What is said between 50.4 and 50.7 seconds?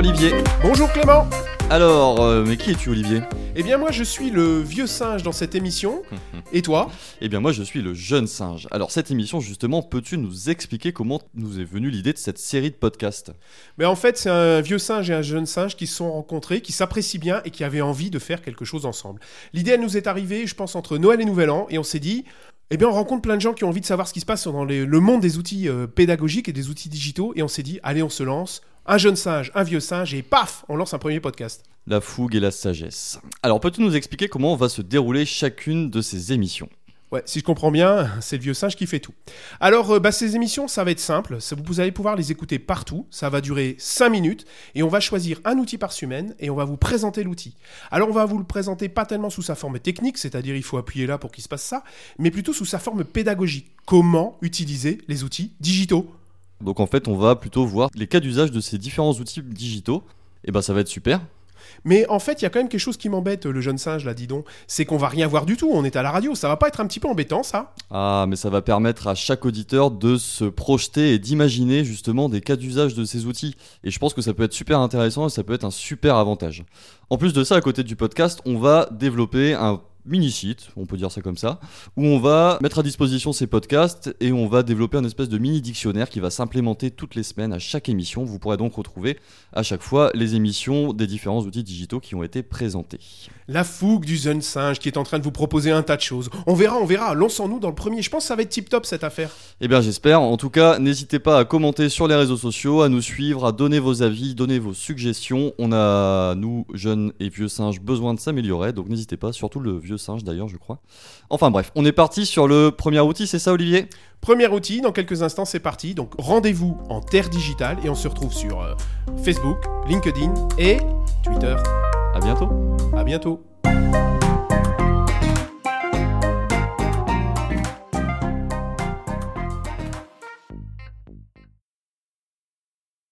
il